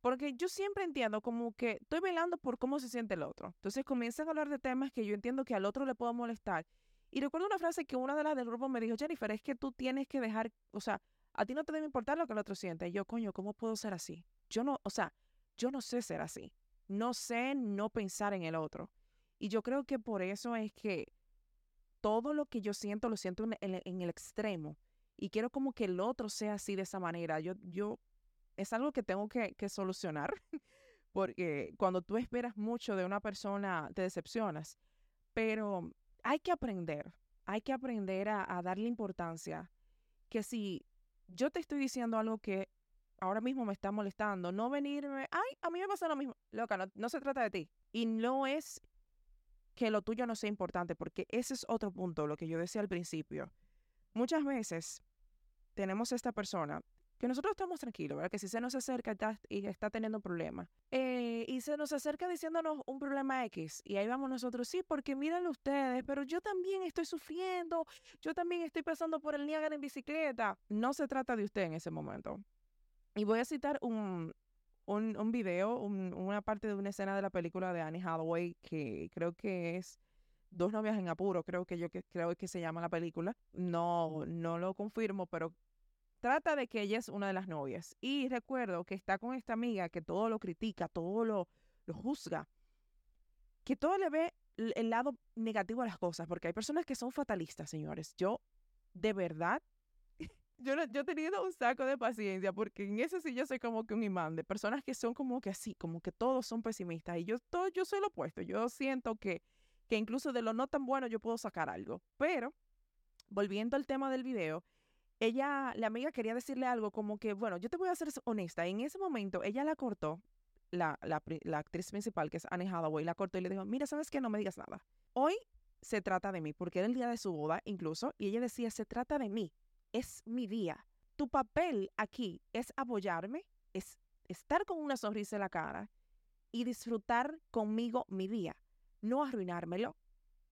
porque 0.00 0.34
yo 0.34 0.48
siempre 0.48 0.84
entiendo 0.84 1.20
como 1.20 1.52
que 1.52 1.78
estoy 1.80 2.00
velando 2.00 2.38
por 2.38 2.58
cómo 2.58 2.78
se 2.78 2.88
siente 2.88 3.14
el 3.14 3.22
otro. 3.22 3.48
Entonces 3.56 3.84
comienzan 3.84 4.26
a 4.26 4.30
hablar 4.30 4.48
de 4.48 4.58
temas 4.58 4.90
que 4.90 5.04
yo 5.04 5.14
entiendo 5.14 5.44
que 5.44 5.54
al 5.54 5.64
otro 5.64 5.84
le 5.84 5.94
puedo 5.94 6.14
molestar. 6.14 6.66
Y 7.10 7.20
recuerdo 7.20 7.46
una 7.46 7.58
frase 7.58 7.84
que 7.84 7.96
una 7.96 8.14
de 8.14 8.24
las 8.24 8.36
del 8.36 8.46
grupo 8.46 8.68
me 8.68 8.80
dijo, 8.80 8.96
Jennifer, 8.98 9.30
es 9.30 9.42
que 9.42 9.54
tú 9.54 9.72
tienes 9.72 10.06
que 10.06 10.20
dejar, 10.20 10.52
o 10.70 10.80
sea, 10.80 11.02
a 11.32 11.44
ti 11.44 11.54
no 11.54 11.64
te 11.64 11.72
debe 11.72 11.86
importar 11.86 12.16
lo 12.16 12.26
que 12.26 12.32
el 12.32 12.38
otro 12.38 12.54
siente. 12.54 12.88
Y 12.88 12.92
yo, 12.92 13.04
coño, 13.04 13.32
¿cómo 13.32 13.52
puedo 13.52 13.76
ser 13.76 13.92
así? 13.92 14.24
Yo 14.48 14.64
no, 14.64 14.80
o 14.82 14.90
sea, 14.90 15.12
yo 15.56 15.70
no 15.70 15.80
sé 15.80 16.02
ser 16.02 16.20
así. 16.20 16.52
No 16.88 17.12
sé 17.12 17.54
no 17.54 17.90
pensar 17.90 18.32
en 18.32 18.44
el 18.44 18.54
otro. 18.54 18.90
Y 19.38 19.48
yo 19.48 19.62
creo 19.62 19.84
que 19.84 19.98
por 19.98 20.22
eso 20.22 20.56
es 20.56 20.72
que 20.72 21.12
todo 22.00 22.34
lo 22.34 22.46
que 22.46 22.60
yo 22.60 22.74
siento 22.74 23.08
lo 23.08 23.16
siento 23.16 23.44
en, 23.60 24.02
el 24.02 24.10
extremo. 24.10 24.76
Y 25.16 25.30
quiero 25.30 25.50
como 25.50 25.72
que 25.72 25.84
el 25.84 26.00
otro 26.00 26.28
sea 26.28 26.54
así 26.54 26.76
de 26.76 26.82
esa 26.82 26.98
manera. 26.98 27.40
Yo, 27.40 27.54
yo 27.62 27.98
es 28.56 28.72
algo 28.72 28.92
que 28.92 29.02
tengo 29.02 29.28
que, 29.28 29.68
solucionar, 29.68 30.32
porque 31.12 31.74
cuando 31.76 32.02
tú 32.02 32.16
esperas 32.16 32.56
mucho 32.56 32.96
de 32.96 33.04
una 33.04 33.20
persona, 33.20 33.90
te 33.94 34.02
decepcionas. 34.02 34.78
Pero 35.34 35.90
hay 36.22 36.40
que 36.40 36.52
aprender, 36.52 37.12
hay 37.44 37.60
que 37.60 37.72
aprender 37.72 38.28
a, 38.28 38.60
darle 38.62 38.88
importancia. 38.88 39.70
Que 40.28 40.42
si 40.42 40.86
yo 41.28 41.50
te 41.50 41.60
estoy 41.60 41.78
diciendo 41.78 42.18
algo 42.18 42.38
que 42.38 42.68
ahora 43.20 43.40
mismo 43.40 43.64
me 43.64 43.72
está 43.72 43.92
molestando, 43.92 44.52
no 44.52 44.70
venirme, 44.70 45.26
ay, 45.30 45.58
a 45.60 45.70
mí 45.70 45.80
me 45.80 45.88
pasa 45.88 46.08
lo 46.08 46.16
mismo. 46.16 46.36
Loca, 46.50 46.76
no, 46.76 46.86
no 46.94 47.08
se 47.08 47.20
trata 47.20 47.42
de 47.42 47.50
ti. 47.50 47.70
Y 47.92 48.06
no 48.06 48.46
es 48.46 48.80
que 49.80 49.90
lo 49.90 50.02
tuyo 50.02 50.26
no 50.26 50.36
sea 50.36 50.50
importante, 50.50 50.94
porque 50.94 51.26
ese 51.30 51.54
es 51.54 51.64
otro 51.66 51.90
punto, 51.90 52.26
lo 52.26 52.36
que 52.36 52.46
yo 52.46 52.58
decía 52.58 52.82
al 52.82 52.88
principio. 52.88 53.50
Muchas 54.12 54.44
veces 54.44 55.02
tenemos 55.72 56.12
esta 56.12 56.32
persona 56.32 56.82
que 57.16 57.26
nosotros 57.26 57.52
estamos 57.52 57.80
tranquilos, 57.80 58.16
¿verdad? 58.16 58.30
Que 58.30 58.38
si 58.38 58.46
se 58.46 58.60
nos 58.60 58.74
acerca 58.74 59.16
y 59.48 59.64
está 59.64 59.88
teniendo 59.88 60.20
problemas. 60.20 60.68
Eh, 60.90 61.46
y 61.48 61.62
se 61.62 61.78
nos 61.78 61.94
acerca 61.94 62.28
diciéndonos 62.28 62.82
un 62.84 62.98
problema 62.98 63.42
X. 63.46 63.80
Y 63.82 63.96
ahí 63.96 64.06
vamos 64.06 64.28
nosotros, 64.28 64.68
sí, 64.68 64.82
porque 64.86 65.16
mírenlo 65.16 65.48
ustedes, 65.48 66.04
pero 66.04 66.24
yo 66.24 66.42
también 66.42 66.82
estoy 66.82 67.06
sufriendo, 67.06 67.86
yo 68.20 68.34
también 68.34 68.60
estoy 68.60 68.82
pasando 68.82 69.18
por 69.18 69.34
el 69.34 69.46
Niágara 69.46 69.74
en 69.74 69.80
bicicleta. 69.80 70.58
No 70.68 70.92
se 70.92 71.08
trata 71.08 71.36
de 71.36 71.44
usted 71.44 71.62
en 71.62 71.72
ese 71.72 71.90
momento. 71.90 72.38
Y 73.14 73.24
voy 73.24 73.38
a 73.38 73.46
citar 73.46 73.78
un, 73.80 74.34
un, 74.96 75.16
un 75.16 75.32
video, 75.32 75.76
una 75.76 76.42
parte 76.42 76.68
de 76.68 76.74
una 76.74 76.90
escena 76.90 77.16
de 77.16 77.22
la 77.22 77.30
película 77.30 77.72
de 77.72 77.80
Annie 77.80 78.02
Hathaway, 78.02 78.56
que 78.62 79.10
creo 79.12 79.32
que 79.32 79.76
es 79.76 79.98
Dos 80.50 80.72
novias 80.72 80.98
en 80.98 81.08
apuro, 81.08 81.44
creo 81.44 81.64
que 81.64 81.78
yo 81.78 81.90
que, 81.90 82.02
creo 82.02 82.34
que 82.34 82.48
se 82.48 82.60
llama 82.60 82.80
la 82.80 82.88
película. 82.88 83.36
No, 83.52 84.24
no 84.26 84.58
lo 84.58 84.74
confirmo, 84.74 85.26
pero 85.26 85.54
trata 86.18 86.56
de 86.56 86.66
que 86.66 86.82
ella 86.82 86.98
es 86.98 87.08
una 87.08 87.28
de 87.28 87.32
las 87.32 87.46
novias. 87.46 87.96
Y 88.00 88.28
recuerdo 88.28 88.84
que 88.84 88.96
está 88.96 89.18
con 89.18 89.34
esta 89.36 89.52
amiga 89.52 89.88
que 89.88 90.02
todo 90.02 90.28
lo 90.28 90.40
critica, 90.40 90.88
todo 90.88 91.24
lo, 91.24 91.48
lo 91.86 91.94
juzga, 91.94 92.48
que 93.62 93.76
todo 93.76 93.96
le 93.96 94.10
ve 94.10 94.34
el 94.56 94.90
lado 94.90 95.14
negativo 95.36 95.82
a 95.82 95.86
las 95.86 95.98
cosas, 95.98 96.26
porque 96.26 96.48
hay 96.48 96.52
personas 96.52 96.84
que 96.84 96.96
son 96.96 97.12
fatalistas, 97.12 97.70
señores. 97.70 98.16
Yo, 98.16 98.40
de 98.92 99.12
verdad, 99.12 99.62
yo, 100.60 100.74
yo 100.84 101.00
he 101.00 101.04
tenido 101.04 101.42
un 101.44 101.52
saco 101.52 101.84
de 101.84 101.98
paciencia, 101.98 102.52
porque 102.52 102.84
en 102.84 103.00
eso 103.00 103.20
sí 103.20 103.34
yo 103.34 103.46
soy 103.46 103.58
como 103.58 103.84
que 103.84 103.94
un 103.94 104.02
imán 104.02 104.36
de 104.36 104.44
personas 104.44 104.82
que 104.82 104.94
son 104.94 105.14
como 105.14 105.40
que 105.40 105.50
así, 105.50 105.74
como 105.74 106.00
que 106.00 106.12
todos 106.12 106.46
son 106.46 106.62
pesimistas. 106.62 107.18
Y 107.18 107.24
yo, 107.24 107.38
todo, 107.50 107.68
yo 107.68 107.84
soy 107.84 108.00
lo 108.00 108.08
opuesto. 108.08 108.42
Yo 108.42 108.68
siento 108.68 109.16
que 109.16 109.42
que 109.90 109.96
incluso 109.96 110.32
de 110.32 110.40
lo 110.40 110.52
no 110.54 110.68
tan 110.68 110.86
bueno 110.86 111.08
yo 111.08 111.18
puedo 111.18 111.36
sacar 111.36 111.68
algo. 111.68 112.00
Pero, 112.16 112.54
volviendo 113.28 113.76
al 113.76 113.86
tema 113.86 114.08
del 114.08 114.22
video, 114.22 114.64
ella, 115.18 115.74
la 115.74 115.88
amiga 115.88 116.12
quería 116.12 116.32
decirle 116.32 116.64
algo 116.64 116.92
como 116.92 117.18
que, 117.18 117.32
bueno, 117.32 117.56
yo 117.56 117.68
te 117.68 117.76
voy 117.76 117.88
a 117.88 117.94
ser 117.96 118.08
honesta, 118.24 118.66
en 118.66 118.80
ese 118.80 118.98
momento 118.98 119.42
ella 119.42 119.64
la 119.64 119.74
cortó, 119.74 120.22
la, 120.70 120.96
la, 121.02 121.20
la 121.42 121.58
actriz 121.58 121.90
principal, 121.90 122.30
que 122.30 122.36
es 122.36 122.46
Annie 122.50 122.68
Hathaway, 122.68 123.04
la 123.04 123.16
cortó 123.16 123.36
y 123.38 123.40
le 123.40 123.48
dijo, 123.50 123.64
mira, 123.64 123.84
¿sabes 123.88 124.10
qué? 124.10 124.20
No 124.20 124.30
me 124.30 124.38
digas 124.38 124.56
nada. 124.56 124.80
Hoy 125.12 125.36
se 125.82 126.00
trata 126.00 126.30
de 126.30 126.40
mí, 126.40 126.52
porque 126.52 126.78
era 126.78 126.86
el 126.86 126.94
día 126.94 127.08
de 127.08 127.16
su 127.16 127.32
boda 127.32 127.60
incluso, 127.64 128.14
y 128.16 128.28
ella 128.28 128.40
decía, 128.40 128.70
se 128.70 128.86
trata 128.86 129.18
de 129.18 129.28
mí, 129.28 129.52
es 129.92 130.22
mi 130.24 130.46
día. 130.46 130.86
Tu 131.16 131.28
papel 131.28 131.90
aquí 131.96 132.40
es 132.52 132.72
apoyarme, 132.76 133.44
es 133.72 133.98
estar 134.28 134.64
con 134.64 134.78
una 134.78 134.96
sonrisa 134.96 135.36
en 135.36 135.40
la 135.40 135.48
cara 135.48 135.90
y 136.52 136.64
disfrutar 136.64 137.40
conmigo 137.50 138.06
mi 138.08 138.26
día, 138.26 138.56
no 139.00 139.22
arruinármelo, 139.22 139.96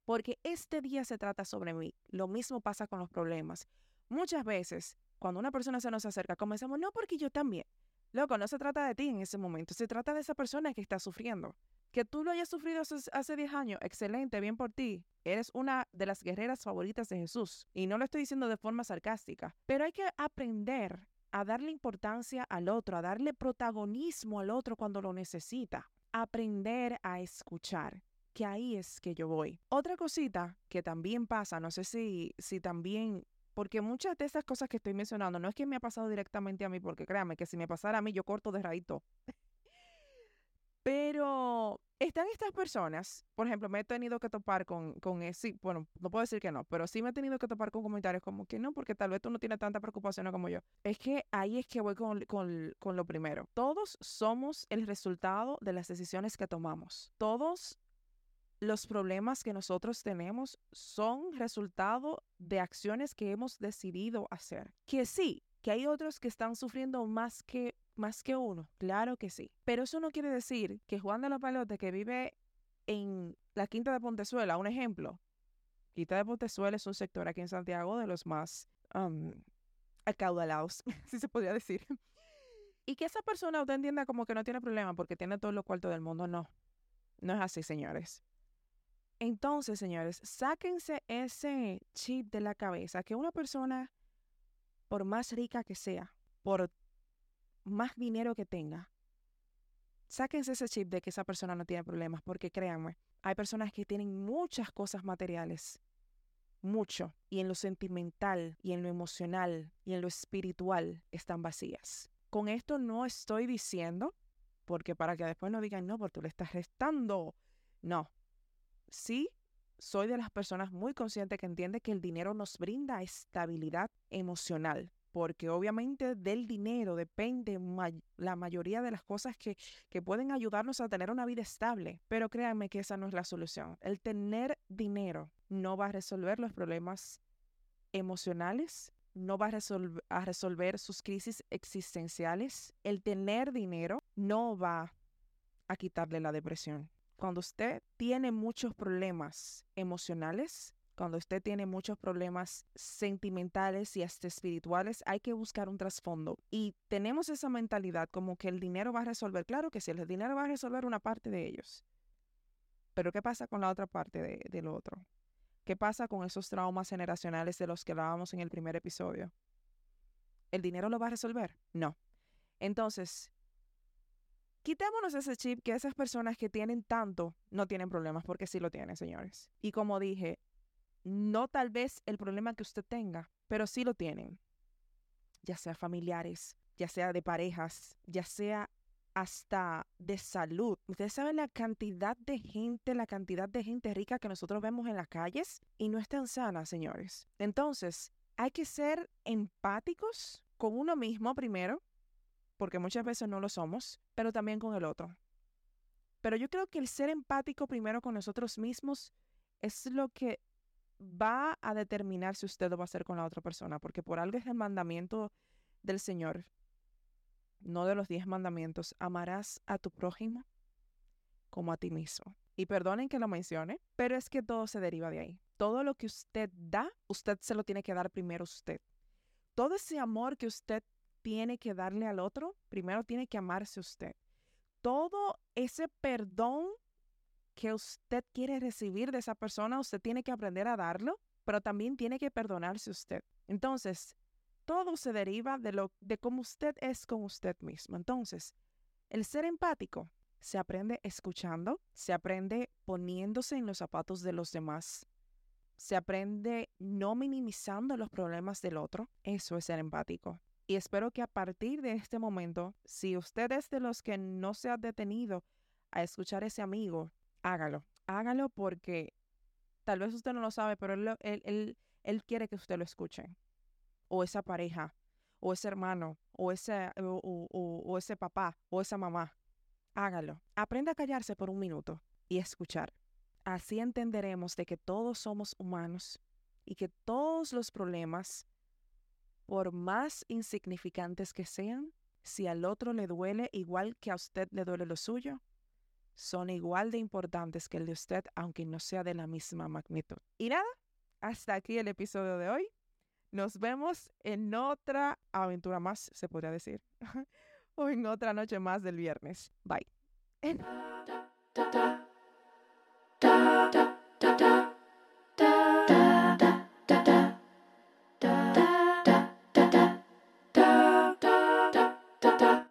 porque 0.04 0.38
este 0.42 0.80
día 0.80 1.04
se 1.04 1.18
trata 1.18 1.45
sobre 1.45 1.75
mí. 1.75 1.95
Lo 2.09 2.28
mismo 2.28 2.61
pasa 2.61 2.87
con 2.87 2.99
los 2.99 3.09
problemas. 3.09 3.68
Muchas 4.09 4.45
veces, 4.45 4.97
cuando 5.18 5.40
una 5.40 5.50
persona 5.50 5.80
se 5.80 5.90
nos 5.90 6.07
acerca, 6.07 6.37
comenzamos, 6.37 6.78
no, 6.78 6.92
porque 6.92 7.16
yo 7.16 7.30
también. 7.30 7.66
Loco, 8.12 8.38
no 8.38 8.49
se 8.49 8.59
trata 8.59 8.87
de 8.87 8.95
ti 8.95 9.09
en 9.09 9.21
ese 9.21 9.37
momento, 9.37 9.75
se 9.75 9.87
trata 9.87 10.14
de 10.14 10.21
esa 10.21 10.35
persona 10.35 10.73
que 10.73 10.80
está 10.80 10.99
sufriendo. 10.99 11.54
Que 11.90 12.04
tú 12.04 12.23
lo 12.23 12.30
hayas 12.30 12.49
sufrido 12.49 12.83
hace 12.83 13.37
10 13.37 13.54
años, 13.54 13.80
excelente, 13.83 14.40
bien 14.40 14.57
por 14.57 14.73
ti. 14.73 15.04
Eres 15.25 15.50
una 15.54 15.88
de 15.92 16.07
las 16.07 16.23
guerreras 16.23 16.62
favoritas 16.62 17.09
de 17.09 17.18
Jesús. 17.18 17.66
Y 17.73 17.87
no 17.87 17.99
lo 17.99 18.04
estoy 18.04 18.21
diciendo 18.21 18.49
de 18.49 18.57
forma 18.57 18.85
sarcástica, 18.85 19.54
pero 19.66 19.85
hay 19.85 19.92
que 19.92 20.07
aprender 20.16 21.07
a 21.30 21.45
darle 21.45 21.71
importancia 21.71 22.45
al 22.45 22.68
otro, 22.68 22.97
a 22.97 23.02
darle 23.02 23.35
protagonismo 23.35 24.40
al 24.40 24.50
otro 24.50 24.76
cuando 24.76 25.02
lo 25.02 25.12
necesita. 25.12 25.90
Aprender 26.12 26.99
a 27.02 27.21
escuchar, 27.21 28.02
que 28.33 28.45
ahí 28.45 28.76
es 28.76 29.00
que 29.00 29.14
yo 29.14 29.28
voy. 29.28 29.61
Otra 29.68 29.97
cosita 29.97 30.57
que 30.68 30.83
también 30.83 31.26
pasa, 31.26 31.61
no 31.61 31.71
sé 31.71 31.85
si, 31.85 32.35
si 32.38 32.61
también 32.61 33.25
porque 33.59 33.80
muchas 33.80 34.16
de 34.16 34.25
esas 34.25 34.45
cosas 34.45 34.68
que 34.68 34.76
estoy 34.76 34.95
mencionando 34.95 35.40
no 35.40 35.49
es 35.49 35.54
que 35.57 35.66
me 35.66 35.75
ha 35.75 35.80
pasado 35.80 36.09
directamente 36.09 36.64
a 36.64 36.68
mí, 36.68 36.78
porque 36.78 37.04
créanme 37.04 37.37
que 37.37 37.45
si 37.45 37.57
me 37.57 37.66
pasara 37.66 37.99
a 37.99 38.00
mí 38.00 38.12
yo 38.12 38.23
corto 38.23 38.52
de 38.52 38.62
raíto. 38.62 39.02
Pero 40.82 41.80
están 41.99 42.26
estas 42.28 42.52
personas, 42.52 43.26
por 43.35 43.47
ejemplo, 43.47 43.68
me 43.68 43.80
he 43.80 43.85
tenido 43.85 44.20
que 44.20 44.30
topar 44.30 44.64
con, 44.64 44.94
con 45.00 45.23
ese, 45.23 45.58
bueno, 45.62 45.87
no 45.99 46.11
puedo 46.11 46.23
decir 46.23 46.40
que 46.40 46.52
no, 46.52 46.64
pero 46.64 46.87
sí 46.87 47.02
me 47.02 47.11
he 47.11 47.12
tenido 47.12 47.38
que 47.38 47.49
topar 47.49 47.70
con 47.70 47.82
comentarios 47.82 48.23
como 48.23 48.47
que 48.47 48.58
no, 48.58 48.73
porque 48.73 48.94
tal 48.94 49.11
vez 49.11 49.20
tú 49.20 49.30
no 49.30 49.38
tienes 49.38 49.58
tanta 49.58 49.80
preocupación 49.80 50.30
como 50.30 50.49
yo. 50.49 50.61
Es 50.85 50.99
que 50.99 51.26
ahí 51.32 51.58
es 51.58 51.66
que 51.66 51.80
voy 51.80 51.94
con, 51.94 52.25
con, 52.26 52.75
con 52.78 52.97
lo 52.97 53.04
primero. 53.04 53.49
Todos 53.54 53.99
somos 54.00 54.66
el 54.70 54.87
resultado 54.87 55.58
de 55.61 55.73
las 55.73 55.88
decisiones 55.88 56.37
que 56.37 56.47
tomamos. 56.47 57.12
Todos 57.18 57.78
los 58.61 58.87
problemas 58.87 59.42
que 59.42 59.52
nosotros 59.52 60.02
tenemos 60.02 60.58
son 60.73 61.32
resultado 61.32 62.25
de 62.38 62.61
acciones 62.61 63.14
que 63.14 63.30
hemos 63.30 63.58
decidido 63.58 64.26
hacer. 64.30 64.75
Que 64.87 65.06
sí, 65.06 65.44
que 65.62 65.70
hay 65.70 65.87
otros 65.87 66.20
que 66.20 66.28
están 66.28 66.56
sufriendo 66.56 67.04
más 67.06 67.42
que 67.42 67.75
más 67.99 68.23
que 68.23 68.37
uno, 68.37 68.69
claro 68.78 69.17
que 69.17 69.31
sí. 69.31 69.50
Pero 69.64 69.83
eso 69.85 70.00
no 70.00 70.11
quiere 70.11 70.31
decir 70.31 70.81
que 70.87 70.99
Juan 70.99 71.21
de 71.21 71.28
los 71.28 71.40
Palotes, 71.40 71.78
que 71.78 71.90
vive 71.90 72.35
en 72.87 73.37
la 73.55 73.67
Quinta 73.67 73.93
de 73.93 74.00
Pontezuela, 74.00 74.57
un 74.57 74.67
ejemplo, 74.67 75.21
Quinta 75.95 76.17
de 76.17 76.25
Pontezuela 76.25 76.76
es 76.76 76.87
un 76.87 76.95
sector 76.95 77.26
aquí 77.28 77.40
en 77.40 77.49
Santiago 77.49 77.99
de 77.99 78.07
los 78.07 78.25
más 78.26 78.69
acaudalados, 80.05 80.83
si 81.07 81.19
se 81.19 81.28
podría 81.28 81.52
decir. 81.52 81.87
Y 82.87 82.97
que 82.97 83.05
esa 83.05 83.21
persona 83.21 83.61
usted 83.61 83.75
entienda 83.75 84.07
como 84.07 84.25
que 84.25 84.35
no 84.35 84.45
tiene 84.45 84.61
problema 84.61 84.95
porque 84.95 85.17
tiene 85.17 85.38
todo 85.38 85.52
lo 85.52 85.62
cuarto 85.62 85.88
del 85.88 86.00
mundo, 86.00 86.26
no. 86.26 86.49
No 87.21 87.35
es 87.35 87.40
así, 87.40 87.62
señores. 87.62 88.23
Entonces, 89.19 89.78
señores, 89.78 90.21
sáquense 90.23 91.02
ese 91.09 91.83
chip 91.93 92.31
de 92.31 92.40
la 92.40 92.55
cabeza 92.55 93.02
que 93.02 93.17
una 93.17 93.33
persona, 93.33 93.90
por 94.87 95.05
más 95.05 95.33
rica 95.33 95.64
que 95.64 95.75
sea, 95.75 96.14
por 96.43 96.71
más 97.70 97.96
dinero 97.96 98.34
que 98.34 98.46
tenga, 98.46 98.90
sáquense 100.06 100.52
ese 100.52 100.68
chip 100.68 100.88
de 100.88 101.00
que 101.00 101.10
esa 101.10 101.25
persona 101.25 101.54
no 101.54 101.64
tiene 101.64 101.84
problemas, 101.84 102.22
porque 102.22 102.50
créanme, 102.50 102.96
hay 103.22 103.34
personas 103.34 103.72
que 103.72 103.84
tienen 103.84 104.25
muchas 104.25 104.72
cosas 104.72 105.04
materiales, 105.04 105.80
mucho, 106.62 107.14
y 107.28 107.40
en 107.40 107.48
lo 107.48 107.54
sentimental, 107.54 108.56
y 108.62 108.72
en 108.72 108.82
lo 108.82 108.88
emocional, 108.88 109.72
y 109.84 109.94
en 109.94 110.00
lo 110.00 110.08
espiritual 110.08 111.02
están 111.12 111.42
vacías. 111.42 112.10
Con 112.30 112.48
esto 112.48 112.78
no 112.78 113.06
estoy 113.06 113.46
diciendo, 113.46 114.14
porque 114.64 114.94
para 114.94 115.16
que 115.16 115.25
después 115.25 115.50
no 115.52 115.60
digan, 115.60 115.87
no, 115.87 115.98
porque 115.98 116.14
tú 116.14 116.22
le 116.22 116.28
estás 116.28 116.52
restando. 116.52 117.34
No, 117.80 118.10
sí 118.88 119.30
soy 119.78 120.08
de 120.08 120.18
las 120.18 120.30
personas 120.30 120.72
muy 120.72 120.92
conscientes 120.92 121.38
que 121.38 121.46
entiende 121.46 121.80
que 121.80 121.92
el 121.92 122.00
dinero 122.00 122.34
nos 122.34 122.58
brinda 122.58 123.02
estabilidad 123.02 123.90
emocional, 124.10 124.90
porque 125.12 125.49
obviamente 125.49 126.15
del 126.15 126.47
dinero 126.47 126.97
depende 126.97 127.59
la 128.17 128.37
mayoría 128.37 128.83
de 128.83 128.91
las 128.91 129.03
cosas 129.03 129.37
que, 129.37 129.57
que 129.88 130.03
pueden 130.03 130.33
ayudarnos 130.33 130.81
a 130.81 130.88
tener 130.88 131.11
una 131.11 131.27
vida 131.27 131.43
estable. 131.43 132.00
Pero 132.09 132.29
créanme 132.29 132.69
que 132.69 132.81
esa 132.81 132.97
no 132.97 133.07
es 133.07 133.12
la 133.12 133.25
solución. 133.25 133.79
El 133.81 134.00
tener 134.00 134.59
dinero 134.69 135.31
no 135.49 135.77
va 135.77 135.87
a 135.87 135.93
resolver 135.93 136.38
los 136.38 136.53
problemas 136.53 137.21
emocionales, 137.93 138.93
no 139.15 139.38
va 139.38 139.47
a, 139.47 139.59
a 140.09 140.25
resolver 140.25 140.79
sus 140.79 141.03
crisis 141.03 141.45
existenciales. 141.50 142.75
El 142.85 143.03
tener 143.03 143.53
dinero 143.53 144.03
no 144.15 144.57
va 144.57 144.93
a 145.69 145.77
quitarle 145.77 146.21
la 146.21 146.33
depresión 146.33 146.91
cuando 147.19 147.41
usted 147.41 147.83
tiene 147.97 148.31
muchos 148.31 148.75
problemas 148.75 149.65
emocionales, 149.75 150.73
cuando 150.99 151.17
usted 151.17 151.40
tiene 151.40 151.64
muchos 151.64 151.97
problemas 151.97 152.67
sentimentales 152.75 153.97
y 153.97 154.02
hasta 154.02 154.26
espirituales, 154.26 155.05
hay 155.07 155.21
que 155.21 155.33
buscar 155.33 155.69
un 155.69 155.78
trasfondo. 155.78 156.40
Y 156.50 156.75
tenemos 156.88 157.28
esa 157.28 157.49
mentalidad 157.49 158.09
como 158.11 158.35
que 158.35 158.49
el 158.49 158.59
dinero 158.59 158.93
va 158.93 159.02
a 159.02 159.05
resolver. 159.05 159.47
Claro 159.47 159.71
que 159.71 159.81
sí, 159.81 159.93
el 159.93 160.09
dinero 160.09 160.35
va 160.35 160.45
a 160.45 160.49
resolver 160.49 160.85
una 160.85 160.99
parte 160.99 161.31
de 161.31 161.47
ellos. 161.47 161.85
Pero 162.95 163.12
¿qué 163.12 163.23
pasa 163.23 163.47
con 163.47 163.61
la 163.61 163.71
otra 163.71 163.87
parte 163.87 164.21
de, 164.21 164.45
de 164.50 164.61
lo 164.61 164.75
otro? 164.75 165.00
¿Qué 165.64 165.76
pasa 165.76 166.09
con 166.09 166.26
esos 166.26 166.49
traumas 166.49 166.88
generacionales 166.88 167.59
de 167.59 167.69
los 167.69 167.85
que 167.85 167.93
hablábamos 167.93 168.35
en 168.35 168.40
el 168.40 168.50
primer 168.50 168.75
episodio? 168.75 169.31
¿El 170.50 170.62
dinero 170.62 170.88
lo 170.88 170.99
va 170.99 171.07
a 171.07 171.11
resolver? 171.11 171.55
No. 171.73 171.97
Entonces, 172.59 173.31
quitémonos 174.64 175.14
ese 175.14 175.37
chip 175.37 175.62
que 175.62 175.75
esas 175.75 175.95
personas 175.95 176.37
que 176.37 176.50
tienen 176.50 176.83
tanto 176.83 177.37
no 177.50 177.69
tienen 177.69 177.88
problemas, 177.88 178.25
porque 178.25 178.49
sí 178.49 178.59
lo 178.59 178.73
tienen, 178.73 178.97
señores. 178.97 179.49
Y 179.61 179.71
como 179.71 180.00
dije, 180.00 180.40
no 181.09 181.49
tal 181.49 181.71
vez 181.71 182.03
el 182.07 182.19
problema 182.19 182.55
que 182.55 182.62
usted 182.62 182.85
tenga, 182.85 183.31
pero 183.49 183.67
sí 183.67 183.85
lo 183.85 183.95
tienen. 183.95 184.38
Ya 185.43 185.57
sea 185.57 185.75
familiares, 185.75 186.57
ya 186.77 186.88
sea 186.88 187.12
de 187.12 187.23
parejas, 187.23 187.97
ya 188.07 188.25
sea 188.25 188.71
hasta 189.15 189.87
de 189.99 190.19
salud. 190.19 190.79
Ustedes 190.87 191.12
saben 191.12 191.37
la 191.37 191.49
cantidad 191.49 192.17
de 192.19 192.38
gente, 192.38 192.95
la 192.95 193.07
cantidad 193.07 193.49
de 193.49 193.65
gente 193.65 193.95
rica 193.95 194.19
que 194.19 194.29
nosotros 194.29 194.62
vemos 194.62 194.87
en 194.87 194.97
las 194.97 195.09
calles 195.09 195.61
y 195.77 195.88
no 195.88 195.99
están 195.99 196.29
sanas, 196.29 196.69
señores. 196.69 197.27
Entonces, 197.38 198.12
hay 198.37 198.50
que 198.50 198.65
ser 198.65 199.11
empáticos 199.25 200.43
con 200.57 200.79
uno 200.79 200.95
mismo 200.95 201.35
primero 201.35 201.83
porque 202.59 202.79
muchas 202.79 203.05
veces 203.05 203.29
no 203.29 203.41
lo 203.41 203.49
somos, 203.49 204.00
pero 204.15 204.33
también 204.33 204.59
con 204.59 204.75
el 204.75 204.85
otro. 204.85 205.17
Pero 206.21 206.37
yo 206.37 206.49
creo 206.49 206.67
que 206.67 206.79
el 206.79 206.88
ser 206.88 207.09
empático 207.09 207.67
primero 207.67 208.00
con 208.00 208.15
nosotros 208.15 208.59
mismos 208.59 209.12
es 209.62 209.87
lo 209.87 210.09
que 210.11 210.41
va 211.00 211.59
a 211.61 211.75
determinar 211.75 212.37
si 212.37 212.47
usted 212.47 212.71
lo 212.71 212.76
va 212.76 212.85
a 212.85 212.85
hacer 212.85 213.05
con 213.05 213.17
la 213.17 213.25
otra 213.25 213.40
persona, 213.40 213.78
porque 213.78 214.02
por 214.02 214.19
algo 214.19 214.38
es 214.38 214.47
el 214.47 214.55
mandamiento 214.55 215.33
del 215.83 216.00
Señor, 216.00 216.45
no 217.61 217.87
de 217.87 217.95
los 217.95 218.09
diez 218.09 218.26
mandamientos, 218.26 218.95
amarás 218.99 219.61
a 219.67 219.78
tu 219.78 219.90
prójimo 219.90 220.45
como 221.50 221.73
a 221.73 221.76
ti 221.76 221.90
mismo. 221.90 222.37
Y 222.57 222.67
perdonen 222.67 223.09
que 223.09 223.19
lo 223.19 223.28
mencione, 223.28 223.81
pero 223.97 224.17
es 224.17 224.28
que 224.28 224.43
todo 224.43 224.67
se 224.67 224.81
deriva 224.81 225.11
de 225.11 225.21
ahí. 225.21 225.40
Todo 225.57 225.83
lo 225.83 225.95
que 225.95 226.07
usted 226.07 226.50
da, 226.55 226.90
usted 227.07 227.38
se 227.40 227.55
lo 227.55 227.64
tiene 227.64 227.83
que 227.83 227.95
dar 227.95 228.11
primero 228.11 228.45
usted. 228.45 228.81
Todo 229.55 229.76
ese 229.76 229.99
amor 229.99 230.37
que 230.37 230.47
usted 230.47 230.83
tiene 231.23 231.59
que 231.59 231.75
darle 231.75 232.07
al 232.07 232.21
otro, 232.21 232.57
primero 232.69 233.05
tiene 233.05 233.26
que 233.26 233.38
amarse 233.38 233.81
usted. 233.81 234.14
Todo 234.83 235.38
ese 235.55 235.88
perdón 235.88 236.69
que 237.59 237.75
usted 237.75 238.25
quiere 238.33 238.61
recibir 238.61 239.11
de 239.11 239.19
esa 239.19 239.35
persona, 239.35 239.81
usted 239.81 240.00
tiene 240.00 240.23
que 240.23 240.31
aprender 240.31 240.69
a 240.69 240.77
darlo, 240.77 241.19
pero 241.43 241.61
también 241.61 241.97
tiene 241.97 242.21
que 242.21 242.31
perdonarse 242.31 242.88
usted. 242.88 243.25
Entonces, 243.49 244.15
todo 244.65 244.97
se 244.97 245.12
deriva 245.12 245.59
de 245.59 245.73
lo 245.73 245.91
de 245.99 246.19
cómo 246.19 246.41
usted 246.43 246.77
es 246.81 247.05
con 247.05 247.25
usted 247.25 247.57
mismo. 247.61 247.97
Entonces, 247.97 248.55
el 249.11 249.25
ser 249.25 249.45
empático 249.45 250.09
se 250.38 250.57
aprende 250.57 251.00
escuchando, 251.03 251.81
se 251.93 252.12
aprende 252.12 252.71
poniéndose 252.85 253.57
en 253.57 253.67
los 253.67 253.79
zapatos 253.79 254.23
de 254.23 254.33
los 254.33 254.53
demás, 254.53 255.05
se 255.77 255.97
aprende 255.97 256.71
no 256.79 257.17
minimizando 257.17 257.97
los 257.97 258.09
problemas 258.09 258.62
del 258.62 258.77
otro. 258.77 259.11
Eso 259.25 259.57
es 259.57 259.65
ser 259.65 259.81
empático. 259.81 260.41
Y 260.69 260.77
espero 260.77 261.11
que 261.11 261.23
a 261.23 261.27
partir 261.27 261.83
de 261.83 261.95
este 261.95 262.21
momento, 262.21 262.77
si 262.85 263.17
usted 263.17 263.50
es 263.50 263.69
de 263.69 263.81
los 263.81 264.00
que 264.00 264.17
no 264.17 264.55
se 264.55 264.71
ha 264.71 264.77
detenido 264.77 265.43
a 265.91 266.05
escuchar 266.05 266.45
a 266.45 266.47
ese 266.47 266.62
amigo, 266.62 267.11
hágalo. 267.42 267.85
Hágalo 268.07 268.49
porque 268.49 269.14
tal 269.85 269.99
vez 270.00 270.14
usted 270.14 270.33
no 270.33 270.40
lo 270.40 270.50
sabe, 270.50 270.76
pero 270.76 270.95
él, 270.95 271.16
él, 271.21 271.76
él, 272.02 272.25
quiere 272.25 272.49
que 272.49 272.57
usted 272.57 272.78
lo 272.78 272.85
escuche. 272.85 273.37
O 274.09 274.23
esa 274.23 274.42
pareja, 274.42 274.95
o 275.40 275.52
ese 275.52 275.68
hermano, 275.68 276.18
o 276.33 276.52
ese, 276.52 276.90
o 276.97 277.99
ese 277.99 278.16
papá, 278.16 278.57
o 278.71 278.80
esa 278.80 278.97
mamá. 278.97 279.37
Hágalo. 279.95 280.40
Aprenda 280.54 280.92
a 280.92 280.95
callarse 280.95 281.37
por 281.37 281.50
un 281.50 281.59
minuto 281.59 282.00
y 282.28 282.38
escuchar. 282.38 282.92
Así 283.45 283.80
entenderemos 283.80 284.57
de 284.57 284.66
que 284.66 284.76
todos 284.76 285.18
somos 285.18 285.54
humanos 285.59 286.21
y 286.64 286.75
que 286.75 286.88
todos 286.88 287.52
los 287.52 287.71
problemas, 287.71 288.47
por 289.47 289.73
más 289.73 290.25
insignificantes 290.28 291.33
que 291.33 291.47
sean, 291.47 291.92
si 292.23 292.47
al 292.47 292.64
otro 292.64 292.92
le 292.92 293.07
duele 293.07 293.49
igual 293.52 293.97
que 293.97 294.11
a 294.11 294.14
usted 294.14 294.49
le 294.50 294.64
duele 294.64 294.85
lo 294.85 294.97
suyo, 294.97 295.40
son 296.18 296.50
igual 296.50 296.90
de 296.90 296.98
importantes 296.98 297.68
que 297.68 297.76
el 297.76 297.87
de 297.87 297.92
usted, 297.92 298.25
aunque 298.34 298.66
no 298.66 298.80
sea 298.80 299.04
de 299.04 299.14
la 299.14 299.28
misma 299.28 299.68
magnitud. 299.68 300.18
Y 300.37 300.48
nada, 300.48 300.64
hasta 301.20 301.54
aquí 301.54 301.78
el 301.78 301.87
episodio 301.87 302.38
de 302.38 302.48
hoy. 302.48 302.68
Nos 303.30 303.58
vemos 303.58 304.10
en 304.25 304.52
otra 304.52 305.20
aventura 305.30 305.78
más, 305.78 306.10
se 306.12 306.28
podría 306.28 306.50
decir, 306.50 306.80
o 307.76 307.88
en 307.88 308.04
otra 308.06 308.34
noche 308.34 308.58
más 308.58 308.82
del 308.82 308.96
viernes. 308.96 309.52
Bye. 309.62 309.87